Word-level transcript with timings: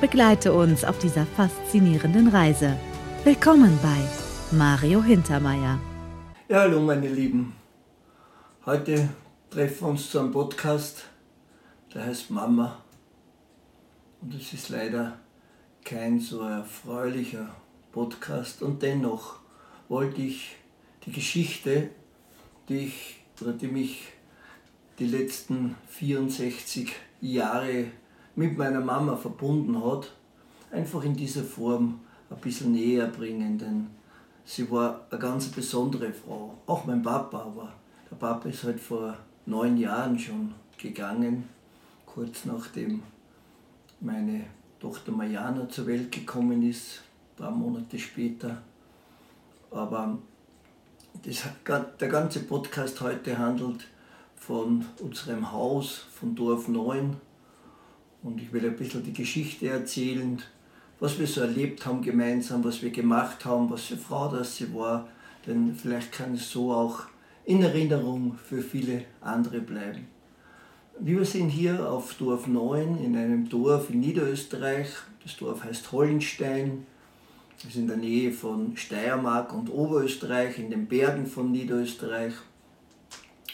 Begleite 0.00 0.54
uns 0.54 0.82
auf 0.82 0.98
dieser 0.98 1.26
faszinierenden 1.26 2.28
Reise. 2.28 2.74
Willkommen 3.22 3.78
bei 3.82 4.56
Mario 4.56 5.02
Hintermeier. 5.02 5.78
Ja, 6.48 6.60
hallo 6.60 6.80
meine 6.80 7.06
Lieben. 7.06 7.52
Heute 8.64 9.10
treffen 9.50 9.80
wir 9.82 9.88
uns 9.88 10.10
zu 10.10 10.20
einem 10.20 10.32
Podcast, 10.32 11.04
der 11.92 12.06
heißt 12.06 12.30
Mama. 12.30 12.82
Und 14.22 14.34
es 14.34 14.54
ist 14.54 14.70
leider 14.70 15.18
kein 15.84 16.18
so 16.18 16.40
erfreulicher 16.44 17.54
Podcast. 17.92 18.62
Und 18.62 18.82
dennoch 18.82 19.40
wollte 19.90 20.22
ich 20.22 20.56
die 21.04 21.12
Geschichte, 21.12 21.90
die, 22.70 22.86
ich, 22.86 23.20
die 23.38 23.68
mich 23.68 24.08
die 24.98 25.08
letzten 25.08 25.76
64 25.88 26.90
Jahre 27.20 27.88
mit 28.36 28.56
meiner 28.56 28.80
Mama 28.80 29.16
verbunden 29.16 29.82
hat, 29.84 30.12
einfach 30.70 31.02
in 31.04 31.14
dieser 31.14 31.42
Form 31.42 32.00
ein 32.30 32.36
bisschen 32.38 32.72
näher 32.72 33.06
bringen, 33.06 33.58
denn 33.58 33.88
sie 34.44 34.70
war 34.70 35.06
eine 35.10 35.20
ganz 35.20 35.48
besondere 35.48 36.12
Frau. 36.12 36.54
Auch 36.66 36.84
mein 36.84 37.02
Papa, 37.02 37.40
aber 37.40 37.72
der 38.10 38.16
Papa 38.16 38.48
ist 38.48 38.64
halt 38.64 38.80
vor 38.80 39.16
neun 39.46 39.76
Jahren 39.76 40.18
schon 40.18 40.54
gegangen, 40.78 41.48
kurz 42.06 42.44
nachdem 42.44 43.02
meine 44.00 44.44
Tochter 44.78 45.12
Mariana 45.12 45.68
zur 45.68 45.86
Welt 45.86 46.10
gekommen 46.10 46.62
ist, 46.62 47.02
ein 47.32 47.42
paar 47.42 47.50
Monate 47.50 47.98
später. 47.98 48.62
Aber 49.70 50.18
das, 51.22 51.42
der 52.00 52.08
ganze 52.08 52.40
Podcast 52.40 53.00
heute 53.00 53.36
handelt 53.38 53.86
von 54.36 54.84
unserem 55.00 55.52
Haus, 55.52 56.06
von 56.18 56.34
Dorf 56.34 56.68
9, 56.68 57.16
und 58.22 58.40
ich 58.40 58.52
will 58.52 58.64
ein 58.64 58.76
bisschen 58.76 59.02
die 59.02 59.12
Geschichte 59.12 59.68
erzählen, 59.68 60.42
was 60.98 61.18
wir 61.18 61.26
so 61.26 61.40
erlebt 61.40 61.86
haben 61.86 62.02
gemeinsam, 62.02 62.62
was 62.62 62.82
wir 62.82 62.90
gemacht 62.90 63.44
haben, 63.44 63.70
was 63.70 63.84
für 63.84 63.96
Frau 63.96 64.28
das 64.28 64.56
sie 64.56 64.74
war. 64.74 65.08
Denn 65.46 65.74
vielleicht 65.74 66.12
kann 66.12 66.34
es 66.34 66.50
so 66.50 66.72
auch 66.72 67.04
in 67.46 67.62
Erinnerung 67.62 68.36
für 68.44 68.60
viele 68.60 69.04
andere 69.22 69.60
bleiben. 69.60 70.06
Wir 70.98 71.24
sind 71.24 71.48
hier 71.48 71.90
auf 71.90 72.12
Dorf 72.14 72.46
9 72.46 73.02
in 73.02 73.16
einem 73.16 73.48
Dorf 73.48 73.88
in 73.88 74.00
Niederösterreich. 74.00 74.88
Das 75.22 75.36
Dorf 75.38 75.64
heißt 75.64 75.90
Hollenstein. 75.92 76.86
Es 77.56 77.64
ist 77.64 77.76
in 77.76 77.86
der 77.86 77.96
Nähe 77.96 78.32
von 78.32 78.76
Steiermark 78.76 79.54
und 79.54 79.70
Oberösterreich, 79.70 80.58
in 80.58 80.70
den 80.70 80.86
Bergen 80.86 81.26
von 81.26 81.52
Niederösterreich. 81.52 82.34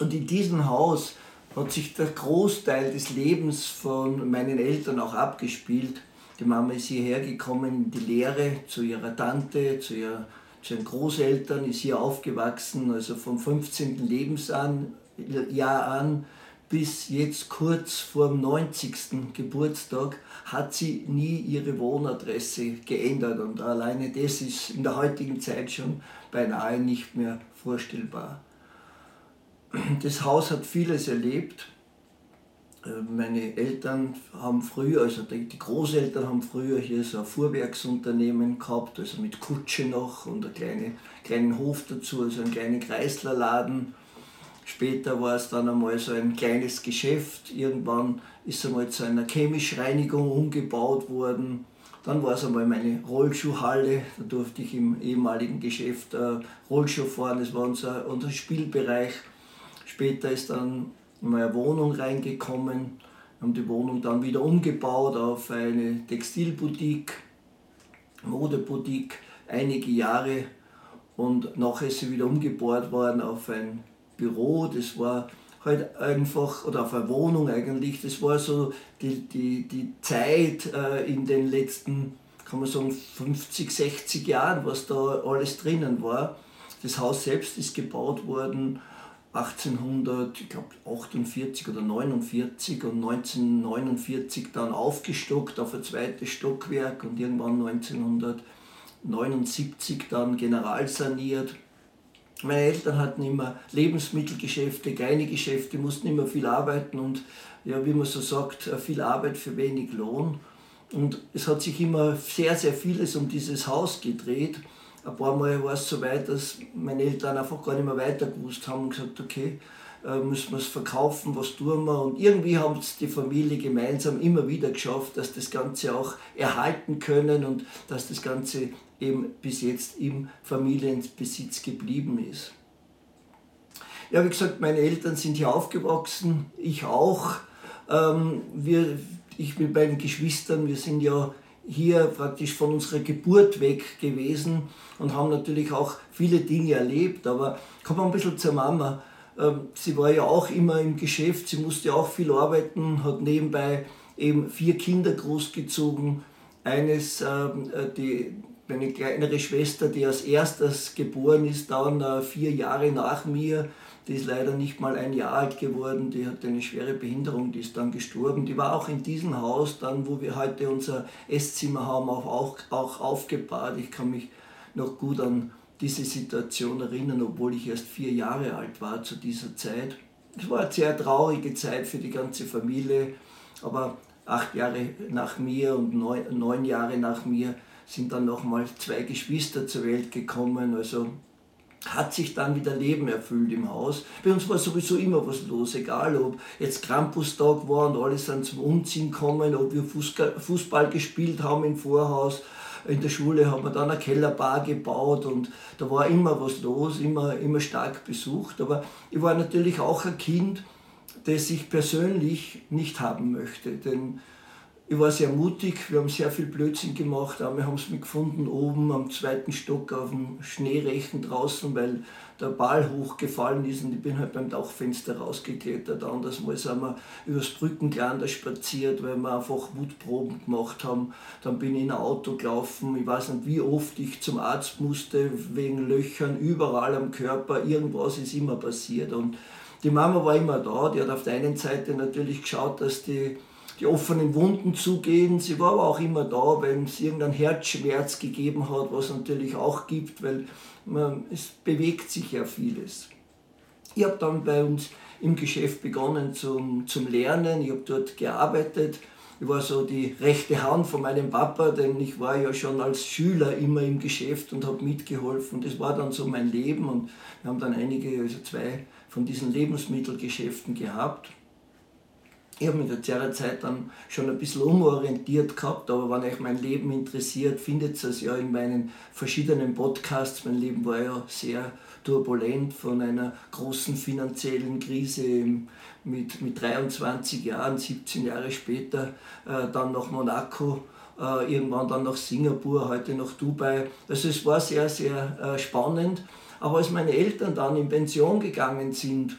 Und 0.00 0.12
in 0.12 0.26
diesem 0.26 0.68
Haus 0.68 1.14
hat 1.56 1.72
sich 1.72 1.94
der 1.94 2.06
Großteil 2.06 2.92
des 2.92 3.10
Lebens 3.10 3.64
von 3.64 4.30
meinen 4.30 4.58
Eltern 4.58 5.00
auch 5.00 5.14
abgespielt. 5.14 6.02
Die 6.38 6.44
Mama 6.44 6.74
ist 6.74 6.86
hierher 6.86 7.20
gekommen 7.20 7.90
die 7.90 8.00
Lehre 8.00 8.58
zu 8.68 8.82
ihrer 8.82 9.16
Tante, 9.16 9.80
zu, 9.80 9.94
ihrer, 9.94 10.26
zu 10.62 10.74
ihren 10.74 10.84
Großeltern, 10.84 11.64
ist 11.64 11.80
hier 11.80 11.98
aufgewachsen, 11.98 12.92
also 12.92 13.14
vom 13.14 13.38
15. 13.38 14.06
Lebensjahr 14.06 15.88
an 15.88 16.26
bis 16.68 17.08
jetzt 17.08 17.48
kurz 17.48 18.00
vor 18.00 18.28
dem 18.28 18.42
90. 18.42 19.32
Geburtstag 19.32 20.18
hat 20.44 20.74
sie 20.74 21.04
nie 21.06 21.38
ihre 21.38 21.78
Wohnadresse 21.78 22.72
geändert 22.84 23.38
und 23.38 23.60
alleine 23.60 24.10
das 24.10 24.42
ist 24.42 24.70
in 24.70 24.82
der 24.82 24.96
heutigen 24.96 25.40
Zeit 25.40 25.70
schon 25.70 26.02
beinahe 26.32 26.78
nicht 26.78 27.14
mehr 27.14 27.40
vorstellbar 27.62 28.40
das 30.02 30.24
Haus 30.24 30.50
hat 30.50 30.66
vieles 30.66 31.08
erlebt. 31.08 31.68
Äh, 32.84 33.02
meine 33.10 33.56
Eltern 33.56 34.14
haben 34.32 34.62
früher, 34.62 35.02
also 35.02 35.22
die 35.22 35.58
Großeltern 35.58 36.26
haben 36.26 36.42
früher 36.42 36.78
hier 36.78 37.02
so 37.04 37.18
ein 37.18 37.26
Fuhrwerksunternehmen 37.26 38.58
gehabt, 38.58 38.98
also 38.98 39.20
mit 39.20 39.40
Kutsche 39.40 39.86
noch 39.86 40.26
und 40.26 40.44
einen 40.44 40.54
kleinen, 40.54 40.98
kleinen 41.24 41.58
Hof 41.58 41.84
dazu, 41.88 42.22
also 42.22 42.42
einen 42.42 42.52
kleinen 42.52 42.80
Kreislerladen. 42.80 43.94
Später 44.64 45.20
war 45.20 45.36
es 45.36 45.48
dann 45.48 45.68
einmal 45.68 45.98
so 45.98 46.12
ein 46.12 46.34
kleines 46.34 46.82
Geschäft. 46.82 47.54
Irgendwann 47.54 48.20
ist 48.44 48.66
einmal 48.66 48.88
zu 48.88 49.04
einer 49.04 49.24
Chemischreinigung 49.24 50.30
umgebaut 50.30 51.08
worden. 51.08 51.64
Dann 52.02 52.22
war 52.22 52.34
es 52.34 52.44
einmal 52.44 52.66
meine 52.66 53.00
Rollschuhhalle. 53.02 54.02
Da 54.16 54.24
durfte 54.24 54.62
ich 54.62 54.74
im 54.74 55.00
ehemaligen 55.00 55.60
Geschäft 55.60 56.14
äh, 56.14 56.38
Rollschuh 56.68 57.04
fahren. 57.04 57.38
Das 57.38 57.54
war 57.54 57.62
unser, 57.62 58.08
unser 58.08 58.30
Spielbereich. 58.30 59.12
Später 59.96 60.30
ist 60.30 60.50
dann 60.50 60.90
in 61.22 61.30
meine 61.30 61.54
Wohnung 61.54 61.92
reingekommen, 61.92 62.98
haben 63.40 63.54
die 63.54 63.66
Wohnung 63.66 64.02
dann 64.02 64.22
wieder 64.22 64.42
umgebaut 64.42 65.16
auf 65.16 65.50
eine 65.50 66.06
Textilboutique, 66.06 67.14
Modeboutique, 68.22 69.14
einige 69.48 69.90
Jahre 69.90 70.44
und 71.16 71.56
nachher 71.56 71.88
ist 71.88 72.00
sie 72.00 72.10
wieder 72.10 72.26
umgebaut 72.26 72.92
worden 72.92 73.22
auf 73.22 73.48
ein 73.48 73.84
Büro. 74.18 74.66
Das 74.66 74.98
war 74.98 75.30
halt 75.64 75.96
einfach, 75.96 76.66
oder 76.66 76.82
auf 76.82 76.92
eine 76.92 77.08
Wohnung 77.08 77.48
eigentlich, 77.48 78.02
das 78.02 78.20
war 78.20 78.38
so 78.38 78.74
die, 79.00 79.26
die, 79.26 79.66
die 79.66 79.94
Zeit 80.02 80.74
äh, 80.74 81.06
in 81.06 81.24
den 81.24 81.50
letzten, 81.50 82.18
kann 82.44 82.60
man 82.60 82.68
sagen, 82.68 82.92
50, 82.92 83.70
60 83.70 84.26
Jahren, 84.26 84.66
was 84.66 84.86
da 84.86 85.22
alles 85.24 85.56
drinnen 85.56 86.02
war. 86.02 86.36
Das 86.82 86.98
Haus 86.98 87.24
selbst 87.24 87.56
ist 87.56 87.74
gebaut 87.74 88.26
worden 88.26 88.78
1848 89.36 91.68
oder 91.68 91.82
49 91.82 92.82
und 92.84 93.04
1949 93.04 94.48
dann 94.52 94.72
aufgestockt 94.72 95.60
auf 95.60 95.74
ein 95.74 95.82
zweites 95.82 96.30
Stockwerk 96.30 97.04
und 97.04 97.20
irgendwann 97.20 97.66
1979 97.66 100.04
dann 100.08 100.36
generalsaniert. 100.36 101.56
Meine 102.42 102.60
Eltern 102.60 102.98
hatten 102.98 103.22
immer 103.22 103.60
Lebensmittelgeschäfte, 103.72 104.94
kleine 104.94 105.26
Geschäfte, 105.26 105.78
mussten 105.78 106.08
immer 106.08 106.26
viel 106.26 106.46
arbeiten 106.46 106.98
und 106.98 107.22
ja, 107.64 107.84
wie 107.84 107.94
man 107.94 108.06
so 108.06 108.20
sagt, 108.20 108.62
viel 108.62 109.00
Arbeit 109.00 109.36
für 109.36 109.56
wenig 109.56 109.92
Lohn. 109.92 110.38
Und 110.92 111.20
es 111.34 111.48
hat 111.48 111.62
sich 111.62 111.80
immer 111.80 112.14
sehr, 112.16 112.54
sehr 112.54 112.72
vieles 112.72 113.16
um 113.16 113.28
dieses 113.28 113.66
Haus 113.66 114.00
gedreht 114.00 114.60
ein 115.06 115.16
paar 115.16 115.36
Mal 115.36 115.62
war 115.62 115.74
es 115.74 115.88
so 115.88 116.00
weit, 116.00 116.28
dass 116.28 116.58
meine 116.74 117.02
Eltern 117.02 117.38
einfach 117.38 117.62
gar 117.62 117.74
nicht 117.74 117.84
mehr 117.84 117.96
weiter 117.96 118.26
gewusst 118.26 118.66
haben 118.66 118.84
und 118.84 118.90
gesagt, 118.90 119.20
okay, 119.20 119.58
äh, 120.04 120.18
müssen 120.18 120.50
wir 120.50 120.58
es 120.58 120.66
verkaufen, 120.66 121.36
was 121.36 121.56
tun 121.56 121.84
wir? 121.84 122.02
Und 122.02 122.18
irgendwie 122.18 122.58
haben 122.58 122.78
es 122.78 122.96
die 122.98 123.06
Familie 123.06 123.58
gemeinsam 123.58 124.20
immer 124.20 124.48
wieder 124.48 124.70
geschafft, 124.70 125.16
dass 125.16 125.32
das 125.32 125.50
Ganze 125.50 125.94
auch 125.94 126.14
erhalten 126.34 126.98
können 126.98 127.44
und 127.44 127.64
dass 127.88 128.08
das 128.08 128.20
Ganze 128.20 128.70
eben 129.00 129.30
bis 129.42 129.62
jetzt 129.62 129.98
im 129.98 130.28
Familienbesitz 130.42 131.62
geblieben 131.62 132.24
ist. 132.30 132.52
Ja, 134.10 134.24
wie 134.24 134.28
gesagt, 134.28 134.60
meine 134.60 134.78
Eltern 134.78 135.16
sind 135.16 135.36
hier 135.36 135.54
aufgewachsen, 135.54 136.46
ich 136.56 136.84
auch. 136.84 137.34
Ähm, 137.88 138.42
wir, 138.54 138.98
ich 139.36 139.58
mit 139.58 139.74
meinen 139.74 139.98
Geschwistern, 139.98 140.66
wir 140.66 140.76
sind 140.76 141.00
ja 141.00 141.34
hier 141.68 142.04
praktisch 142.06 142.54
von 142.54 142.74
unserer 142.74 143.00
Geburt 143.00 143.60
weg 143.60 144.00
gewesen 144.00 144.62
und 144.98 145.14
haben 145.14 145.30
natürlich 145.30 145.72
auch 145.72 145.96
viele 146.12 146.40
Dinge 146.40 146.74
erlebt. 146.74 147.26
Aber 147.26 147.58
kommen 147.84 148.00
wir 148.00 148.04
ein 148.04 148.12
bisschen 148.12 148.38
zur 148.38 148.52
Mama. 148.52 149.02
Ähm, 149.38 149.68
sie 149.74 149.96
war 149.96 150.10
ja 150.10 150.22
auch 150.22 150.50
immer 150.50 150.80
im 150.80 150.96
Geschäft, 150.96 151.48
sie 151.48 151.58
musste 151.58 151.94
auch 151.94 152.08
viel 152.08 152.32
arbeiten, 152.32 153.04
hat 153.04 153.20
nebenbei 153.20 153.84
eben 154.16 154.48
vier 154.48 154.78
Kinder 154.78 155.12
großgezogen. 155.12 156.22
Eines, 156.64 157.20
ähm, 157.20 157.70
äh, 157.72 157.92
die, 157.94 158.34
meine 158.68 158.92
kleinere 158.92 159.38
Schwester, 159.38 159.88
die 159.88 160.06
als 160.06 160.22
erstes 160.22 160.94
geboren 160.94 161.46
ist, 161.46 161.70
dann 161.70 162.00
äh, 162.00 162.22
vier 162.22 162.50
Jahre 162.50 162.90
nach 162.90 163.24
mir, 163.24 163.68
die 164.06 164.14
ist 164.14 164.26
leider 164.26 164.52
nicht 164.52 164.80
mal 164.80 164.96
ein 164.96 165.12
Jahr 165.12 165.32
alt 165.32 165.58
geworden, 165.58 166.10
die 166.10 166.26
hat 166.26 166.44
eine 166.44 166.62
schwere 166.62 166.94
Behinderung, 166.94 167.50
die 167.50 167.60
ist 167.60 167.76
dann 167.76 167.90
gestorben. 167.90 168.46
Die 168.46 168.56
war 168.56 168.76
auch 168.76 168.88
in 168.88 169.02
diesem 169.02 169.40
Haus, 169.40 169.80
dann 169.80 170.06
wo 170.06 170.20
wir 170.20 170.36
heute 170.36 170.70
unser 170.70 171.08
Esszimmer 171.26 171.84
haben, 171.84 172.08
auch, 172.08 172.26
auch, 172.26 172.58
auch 172.70 173.00
aufgebahrt. 173.00 173.78
Ich 173.78 173.90
kann 173.90 174.10
mich 174.10 174.28
noch 174.74 174.96
gut 174.98 175.20
an 175.20 175.50
diese 175.80 176.04
Situation 176.04 176.80
erinnern, 176.80 177.20
obwohl 177.20 177.54
ich 177.54 177.68
erst 177.68 177.86
vier 177.86 178.12
Jahre 178.12 178.54
alt 178.54 178.80
war 178.80 179.02
zu 179.02 179.16
dieser 179.16 179.56
Zeit. 179.56 179.96
Es 180.38 180.48
war 180.48 180.60
eine 180.60 180.72
sehr 180.72 180.96
traurige 180.96 181.54
Zeit 181.54 181.86
für 181.86 181.98
die 181.98 182.10
ganze 182.10 182.44
Familie, 182.44 183.14
aber 183.62 183.96
acht 184.24 184.54
Jahre 184.54 184.90
nach 185.08 185.38
mir 185.38 185.76
und 185.76 185.94
neun, 185.94 186.38
neun 186.38 186.64
Jahre 186.64 186.96
nach 186.96 187.24
mir 187.24 187.54
sind 187.86 188.12
dann 188.12 188.24
nochmal 188.24 188.66
zwei 188.78 189.02
Geschwister 189.02 189.66
zur 189.66 189.84
Welt 189.84 190.12
gekommen. 190.12 190.74
Also 190.74 191.08
hat 191.84 192.12
sich 192.12 192.34
dann 192.34 192.56
wieder 192.56 192.74
Leben 192.74 193.08
erfüllt 193.08 193.52
im 193.52 193.70
Haus. 193.70 194.04
Bei 194.24 194.32
uns 194.32 194.48
war 194.48 194.58
sowieso 194.58 194.96
immer 194.96 195.24
was 195.26 195.46
los, 195.46 195.74
egal 195.74 196.16
ob 196.16 196.40
jetzt 196.58 196.82
Krampustag 196.82 197.68
war 197.68 197.90
und 197.90 198.02
alle 198.02 198.18
sind 198.18 198.44
zum 198.44 198.60
Umziehen 198.60 199.10
gekommen, 199.10 199.54
ob 199.54 199.72
wir 199.72 199.84
Fußball 199.84 200.90
gespielt 200.90 201.42
haben 201.42 201.64
im 201.64 201.76
Vorhaus. 201.76 202.42
In 202.88 203.00
der 203.00 203.08
Schule 203.08 203.50
haben 203.50 203.64
wir 203.64 203.70
dann 203.70 203.90
eine 203.90 203.98
Kellerbar 203.98 204.62
gebaut 204.62 205.26
und 205.26 205.50
da 205.78 205.90
war 205.90 206.06
immer 206.06 206.40
was 206.40 206.62
los, 206.62 207.00
immer, 207.00 207.36
immer 207.36 207.60
stark 207.60 208.04
besucht. 208.04 208.60
Aber 208.60 208.84
ich 209.10 209.20
war 209.20 209.34
natürlich 209.34 209.80
auch 209.80 210.04
ein 210.04 210.18
Kind, 210.18 210.62
das 211.24 211.50
ich 211.50 211.68
persönlich 211.68 212.62
nicht 212.70 213.00
haben 213.00 213.32
möchte. 213.32 213.72
Denn 213.72 214.20
ich 214.88 214.98
war 215.00 215.10
sehr 215.10 215.30
mutig, 215.30 215.90
wir 215.90 215.98
haben 215.98 216.08
sehr 216.08 216.30
viel 216.30 216.46
Blödsinn 216.46 216.94
gemacht. 216.94 217.42
Einmal 217.42 217.66
haben 217.66 217.76
sie 217.76 217.90
mich 217.90 218.02
gefunden 218.02 218.46
oben 218.46 218.92
am 218.92 219.10
zweiten 219.10 219.50
Stock 219.50 219.92
auf 219.92 220.10
dem 220.10 220.38
Schneerechen 220.40 221.22
draußen, 221.22 221.74
weil 221.74 222.04
der 222.38 222.50
Ball 222.50 222.88
hochgefallen 222.88 223.64
ist 223.64 223.82
und 223.82 223.94
ich 223.94 224.02
bin 224.02 224.16
halt 224.16 224.32
beim 224.32 224.48
Dachfenster 224.48 225.18
rausgeklettert. 225.18 226.04
Anders 226.04 226.38
Mal 226.40 226.56
sind 226.56 226.82
wir 226.82 226.94
übers 227.26 227.48
Brückenglander 227.48 228.28
spaziert, 228.28 229.02
weil 229.02 229.16
wir 229.16 229.34
einfach 229.34 229.74
Mutproben 229.74 230.40
gemacht 230.44 230.84
haben. 230.84 231.12
Dann 231.42 231.58
bin 231.58 231.74
ich 231.74 231.82
in 231.82 231.90
ein 231.90 231.96
Auto 231.96 232.36
gelaufen. 232.36 232.96
Ich 232.96 233.06
weiß 233.06 233.30
nicht, 233.30 233.46
wie 233.46 233.60
oft 233.60 233.98
ich 233.98 234.20
zum 234.20 234.38
Arzt 234.38 234.80
musste, 234.80 235.32
wegen 235.54 235.88
Löchern 235.88 236.38
überall 236.38 236.94
am 236.94 237.10
Körper. 237.10 237.64
Irgendwas 237.64 238.18
ist 238.18 238.34
immer 238.34 238.54
passiert. 238.54 239.12
Und 239.12 239.36
die 239.82 239.90
Mama 239.90 240.24
war 240.24 240.36
immer 240.36 240.60
da. 240.60 240.90
Die 240.90 241.00
hat 241.00 241.10
auf 241.10 241.24
der 241.24 241.34
einen 241.34 241.56
Seite 241.56 241.94
natürlich 241.94 242.42
geschaut, 242.42 242.80
dass 242.80 243.02
die 243.02 243.36
die 243.80 243.86
offenen 243.86 244.34
Wunden 244.34 244.74
zugehen. 244.74 245.40
Sie 245.40 245.58
war 245.58 245.72
aber 245.72 245.84
auch 245.84 246.00
immer 246.00 246.24
da, 246.24 246.60
wenn 246.60 246.84
es 246.84 247.00
irgendeinen 247.00 247.32
Herzschmerz 247.32 248.18
gegeben 248.18 248.68
hat, 248.70 248.88
was 248.90 249.10
natürlich 249.10 249.54
auch 249.54 249.86
gibt, 249.86 250.22
weil 250.22 250.46
man, 250.84 251.24
es 251.30 251.48
bewegt 251.64 252.10
sich 252.10 252.32
ja 252.32 252.44
vieles. 252.44 253.08
Ich 253.94 254.04
habe 254.04 254.16
dann 254.18 254.44
bei 254.44 254.62
uns 254.62 254.90
im 255.20 255.36
Geschäft 255.36 255.82
begonnen 255.82 256.34
zum, 256.34 256.86
zum 256.86 257.08
Lernen. 257.08 257.62
Ich 257.62 257.70
habe 257.70 257.82
dort 257.84 258.16
gearbeitet. 258.16 258.98
Ich 259.38 259.48
war 259.48 259.60
so 259.60 259.84
die 259.84 260.14
rechte 260.20 260.62
Hand 260.62 260.86
von 260.86 261.02
meinem 261.02 261.28
Papa, 261.28 261.70
denn 261.70 262.00
ich 262.00 262.18
war 262.18 262.36
ja 262.36 262.54
schon 262.54 262.80
als 262.80 263.04
Schüler 263.04 263.56
immer 263.56 263.82
im 263.82 263.98
Geschäft 263.98 264.52
und 264.54 264.64
habe 264.64 264.82
mitgeholfen. 264.82 265.60
Das 265.60 265.78
war 265.78 265.94
dann 265.94 266.12
so 266.12 266.26
mein 266.26 266.50
Leben 266.50 266.88
und 266.88 267.10
wir 267.42 267.50
haben 267.50 267.58
dann 267.58 267.74
einige, 267.74 268.20
also 268.20 268.38
zwei 268.42 268.86
von 269.10 269.26
diesen 269.26 269.52
Lebensmittelgeschäften 269.52 270.74
gehabt 270.74 271.30
ich 272.58 272.68
habe 272.68 272.78
mich 272.78 273.02
zu 273.02 273.12
der 273.12 273.32
Zeit 273.32 273.62
dann 273.62 273.90
schon 274.08 274.30
ein 274.30 274.38
bisschen 274.38 274.62
umorientiert 274.62 275.54
gehabt, 275.56 275.90
aber 275.90 276.08
wenn 276.08 276.30
euch 276.30 276.40
mein 276.40 276.62
Leben 276.62 276.90
interessiert, 276.90 277.60
findet 277.60 278.02
ihr 278.02 278.10
es 278.10 278.22
ja 278.22 278.34
in 278.36 278.50
meinen 278.50 278.92
verschiedenen 279.12 279.74
Podcasts. 279.74 280.46
Mein 280.46 280.58
Leben 280.58 280.82
war 280.84 280.98
ja 280.98 281.22
sehr 281.28 281.72
turbulent 282.02 282.72
von 282.72 283.02
einer 283.02 283.34
großen 283.50 283.94
finanziellen 283.94 284.80
Krise 284.80 285.22
mit, 286.04 286.40
mit 286.40 286.60
23 286.60 287.44
Jahren, 287.44 287.76
17 287.76 288.24
Jahre 288.24 288.50
später, 288.50 289.12
äh, 289.44 289.70
dann 289.70 289.92
nach 289.92 290.10
Monaco, 290.10 290.84
äh, 291.20 291.52
irgendwann 291.52 291.88
dann 291.88 292.04
nach 292.04 292.16
Singapur, 292.16 292.88
heute 292.88 293.14
nach 293.14 293.32
Dubai. 293.32 293.88
Also 294.08 294.28
es 294.28 294.46
war 294.46 294.60
sehr, 294.60 294.88
sehr 294.88 295.38
äh, 295.42 295.58
spannend. 295.58 296.22
Aber 296.58 296.78
als 296.78 296.90
meine 296.90 297.12
Eltern 297.12 297.54
dann 297.54 297.76
in 297.76 297.90
Pension 297.90 298.40
gegangen 298.40 298.92
sind, 298.92 299.36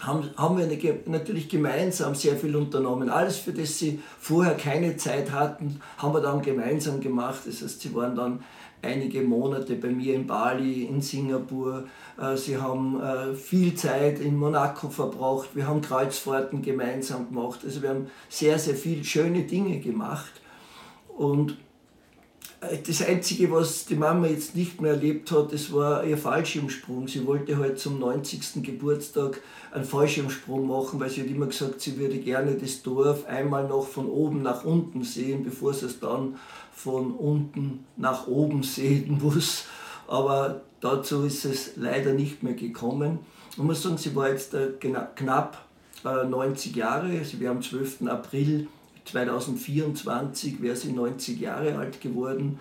haben, 0.00 0.30
haben 0.36 0.58
wir 0.58 0.66
natürlich 1.06 1.48
gemeinsam 1.48 2.14
sehr 2.14 2.36
viel 2.36 2.54
unternommen. 2.54 3.08
Alles, 3.08 3.38
für 3.38 3.52
das 3.52 3.78
sie 3.78 4.00
vorher 4.18 4.54
keine 4.54 4.96
Zeit 4.96 5.32
hatten, 5.32 5.80
haben 5.98 6.14
wir 6.14 6.20
dann 6.20 6.42
gemeinsam 6.42 7.00
gemacht. 7.00 7.40
Das 7.46 7.62
heißt, 7.62 7.80
sie 7.80 7.94
waren 7.94 8.14
dann 8.14 8.40
einige 8.82 9.22
Monate 9.22 9.74
bei 9.76 9.88
mir 9.88 10.14
in 10.14 10.26
Bali, 10.26 10.84
in 10.84 11.00
Singapur. 11.00 11.84
Äh, 12.20 12.36
sie 12.36 12.58
haben 12.58 13.00
äh, 13.00 13.34
viel 13.34 13.74
Zeit 13.74 14.20
in 14.20 14.36
Monaco 14.36 14.88
verbracht. 14.88 15.50
Wir 15.54 15.66
haben 15.66 15.80
Kreuzfahrten 15.80 16.62
gemeinsam 16.62 17.28
gemacht. 17.28 17.60
Also 17.64 17.82
wir 17.82 17.90
haben 17.90 18.06
sehr, 18.28 18.58
sehr 18.58 18.74
viele 18.74 19.04
schöne 19.04 19.42
Dinge 19.42 19.80
gemacht. 19.80 20.32
Und 21.16 21.56
das 22.60 23.02
Einzige, 23.02 23.50
was 23.52 23.84
die 23.84 23.96
Mama 23.96 24.26
jetzt 24.26 24.56
nicht 24.56 24.80
mehr 24.80 24.92
erlebt 24.92 25.30
hat, 25.30 25.52
das 25.52 25.72
war 25.72 26.04
ihr 26.04 26.16
Fallschirmsprung. 26.16 27.06
Sie 27.06 27.26
wollte 27.26 27.58
halt 27.58 27.78
zum 27.78 27.98
90. 27.98 28.62
Geburtstag 28.62 29.40
einen 29.72 29.84
Fallschirmsprung 29.84 30.66
machen, 30.66 30.98
weil 30.98 31.10
sie 31.10 31.20
hat 31.20 31.28
immer 31.28 31.46
gesagt, 31.46 31.80
sie 31.80 31.98
würde 31.98 32.18
gerne 32.18 32.54
das 32.54 32.82
Dorf 32.82 33.26
einmal 33.26 33.68
noch 33.68 33.86
von 33.86 34.06
oben 34.06 34.42
nach 34.42 34.64
unten 34.64 35.04
sehen, 35.04 35.44
bevor 35.44 35.74
sie 35.74 35.86
es 35.86 36.00
dann 36.00 36.36
von 36.72 37.12
unten 37.12 37.84
nach 37.96 38.26
oben 38.26 38.62
sehen 38.62 39.18
muss. 39.22 39.64
Aber 40.08 40.62
dazu 40.80 41.24
ist 41.24 41.44
es 41.44 41.76
leider 41.76 42.14
nicht 42.14 42.42
mehr 42.42 42.54
gekommen. 42.54 43.18
Ich 43.50 43.58
muss 43.58 43.82
sagen, 43.82 43.98
sie 43.98 44.14
war 44.14 44.30
jetzt 44.30 44.54
äh, 44.54 44.68
knapp 45.14 45.66
90 46.04 46.74
äh, 46.74 46.78
Jahre, 46.78 47.18
also 47.18 47.38
wir 47.40 47.50
am 47.50 47.60
12. 47.60 48.02
April 48.06 48.68
2024 49.06 50.60
wäre 50.62 50.76
sie 50.76 50.92
90 50.92 51.40
Jahre 51.40 51.76
alt 51.76 52.00
geworden. 52.00 52.58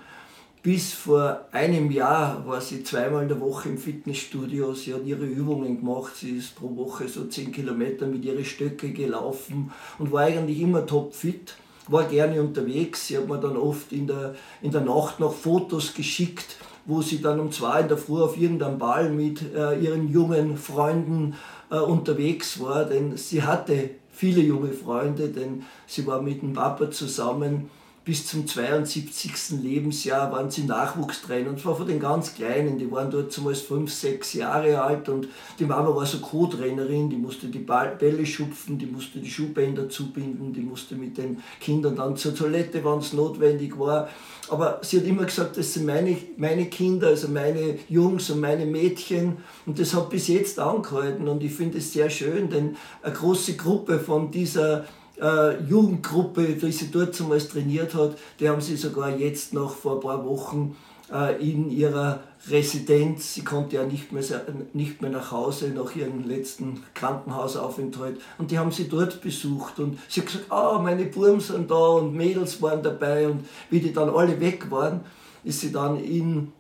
Bis 0.65 0.93
vor 0.93 1.45
einem 1.51 1.91
Jahr 1.91 2.43
war 2.47 2.59
sie 2.59 2.83
zweimal 2.83 3.21
in 3.21 3.27
der 3.27 3.39
Woche 3.39 3.69
im 3.69 3.77
Fitnessstudio. 3.77 4.73
Sie 4.73 4.95
hat 4.95 5.05
ihre 5.05 5.23
Übungen 5.23 5.79
gemacht. 5.79 6.13
Sie 6.15 6.37
ist 6.37 6.55
pro 6.55 6.75
Woche 6.75 7.07
so 7.07 7.25
10 7.25 7.51
Kilometer 7.51 8.07
mit 8.07 8.25
ihren 8.25 8.43
Stöcke 8.43 8.91
gelaufen 8.91 9.71
und 9.99 10.11
war 10.11 10.23
eigentlich 10.23 10.59
immer 10.59 10.83
topfit. 10.87 11.53
War 11.87 12.05
gerne 12.05 12.41
unterwegs. 12.41 13.05
Sie 13.05 13.15
hat 13.15 13.27
mir 13.27 13.37
dann 13.37 13.57
oft 13.57 13.91
in 13.91 14.07
der, 14.07 14.33
in 14.63 14.71
der 14.71 14.81
Nacht 14.81 15.19
noch 15.19 15.35
Fotos 15.35 15.93
geschickt, 15.93 16.57
wo 16.85 17.03
sie 17.03 17.21
dann 17.21 17.39
um 17.39 17.51
zwei 17.51 17.81
in 17.81 17.87
der 17.87 17.97
Früh 17.97 18.23
auf 18.23 18.35
irgendeinem 18.35 18.79
Ball 18.79 19.11
mit 19.11 19.43
äh, 19.53 19.79
ihren 19.79 20.11
jungen 20.11 20.57
Freunden 20.57 21.35
äh, 21.69 21.77
unterwegs 21.77 22.59
war. 22.59 22.85
Denn 22.85 23.17
sie 23.17 23.43
hatte 23.43 23.91
viele 24.15 24.41
junge 24.41 24.71
Freunde, 24.71 25.29
denn 25.29 25.63
sie 25.87 26.07
war 26.07 26.21
mit 26.21 26.41
dem 26.41 26.53
Papa 26.53 26.89
zusammen. 26.89 27.69
Bis 28.05 28.27
zum 28.27 28.45
72. 28.45 29.63
Lebensjahr 29.63 30.31
waren 30.31 30.51
sie 30.51 30.65
Nachwuchstrainer 30.65 31.49
und 31.49 31.59
zwar 31.59 31.75
von 31.75 31.87
den 31.87 31.99
ganz 31.99 32.35
Kleinen. 32.35 32.77
Die 32.77 32.91
waren 32.91 33.09
dort 33.09 33.31
zumeist 33.31 33.65
fünf, 33.65 33.91
sechs 33.91 34.33
Jahre 34.33 34.79
alt 34.79 35.09
und 35.09 35.27
die 35.57 35.65
Mama 35.65 35.95
war 35.95 36.05
so 36.05 36.19
Co-Trainerin, 36.19 37.09
die 37.09 37.17
musste 37.17 37.47
die 37.47 37.57
Bälle 37.57 38.23
schupfen, 38.27 38.77
die 38.77 38.85
musste 38.85 39.17
die 39.17 39.31
Schuhbänder 39.31 39.89
zubinden, 39.89 40.53
die 40.53 40.61
musste 40.61 40.93
mit 40.93 41.17
den 41.17 41.41
Kindern 41.59 41.95
dann 41.95 42.15
zur 42.15 42.35
Toilette, 42.35 42.85
wenn 42.85 42.99
es 42.99 43.13
notwendig 43.13 43.79
war. 43.79 44.07
Aber 44.49 44.79
sie 44.83 44.99
hat 44.99 45.07
immer 45.07 45.25
gesagt, 45.25 45.57
das 45.57 45.73
sind 45.73 45.87
meine, 45.87 46.15
meine 46.37 46.67
Kinder, 46.67 47.07
also 47.07 47.27
meine 47.27 47.79
Jungs 47.89 48.29
und 48.29 48.39
meine 48.39 48.67
Mädchen. 48.67 49.37
Und 49.65 49.79
das 49.79 49.95
hat 49.95 50.11
bis 50.11 50.27
jetzt 50.27 50.59
angehalten. 50.59 51.27
Und 51.27 51.43
ich 51.43 51.53
finde 51.53 51.79
es 51.79 51.91
sehr 51.91 52.11
schön, 52.11 52.51
denn 52.51 52.77
eine 53.01 53.15
große 53.15 53.55
Gruppe 53.55 53.97
von 53.97 54.29
dieser 54.29 54.85
äh, 55.21 55.61
Jugendgruppe, 55.63 56.55
die 56.55 56.71
sie 56.71 56.91
dort 56.91 57.15
zumeist 57.15 57.51
trainiert 57.51 57.93
hat, 57.95 58.17
die 58.39 58.49
haben 58.49 58.61
sie 58.61 58.75
sogar 58.75 59.15
jetzt 59.15 59.53
noch 59.53 59.75
vor 59.75 59.95
ein 59.95 59.99
paar 60.01 60.25
Wochen 60.25 60.75
äh, 61.11 61.41
in 61.41 61.69
ihrer 61.69 62.21
Residenz, 62.49 63.33
sie 63.33 63.43
konnte 63.43 63.77
ja 63.77 63.83
nicht 63.83 64.11
mehr, 64.11 64.23
nicht 64.73 65.01
mehr 65.01 65.11
nach 65.11 65.31
Hause 65.31 65.69
nach 65.69 65.95
ihrem 65.95 66.27
letzten 66.27 66.83
Krankenhausaufenthalt 66.93 68.19
und 68.37 68.51
die 68.51 68.59
haben 68.59 68.71
sie 68.71 68.87
dort 68.87 69.21
besucht 69.21 69.79
und 69.79 69.99
sie 70.07 70.21
hat 70.21 70.27
gesagt, 70.27 70.51
ah, 70.51 70.79
meine 70.79 71.05
Burm 71.05 71.39
sind 71.39 71.71
da 71.71 71.75
und 71.75 72.15
Mädels 72.15 72.61
waren 72.61 72.83
dabei 72.83 73.27
und 73.27 73.45
wie 73.69 73.79
die 73.79 73.93
dann 73.93 74.09
alle 74.09 74.39
weg 74.39 74.69
waren, 74.69 75.01
ist 75.43 75.61
sie 75.61 75.71
dann 75.71 76.03
in 76.03 76.51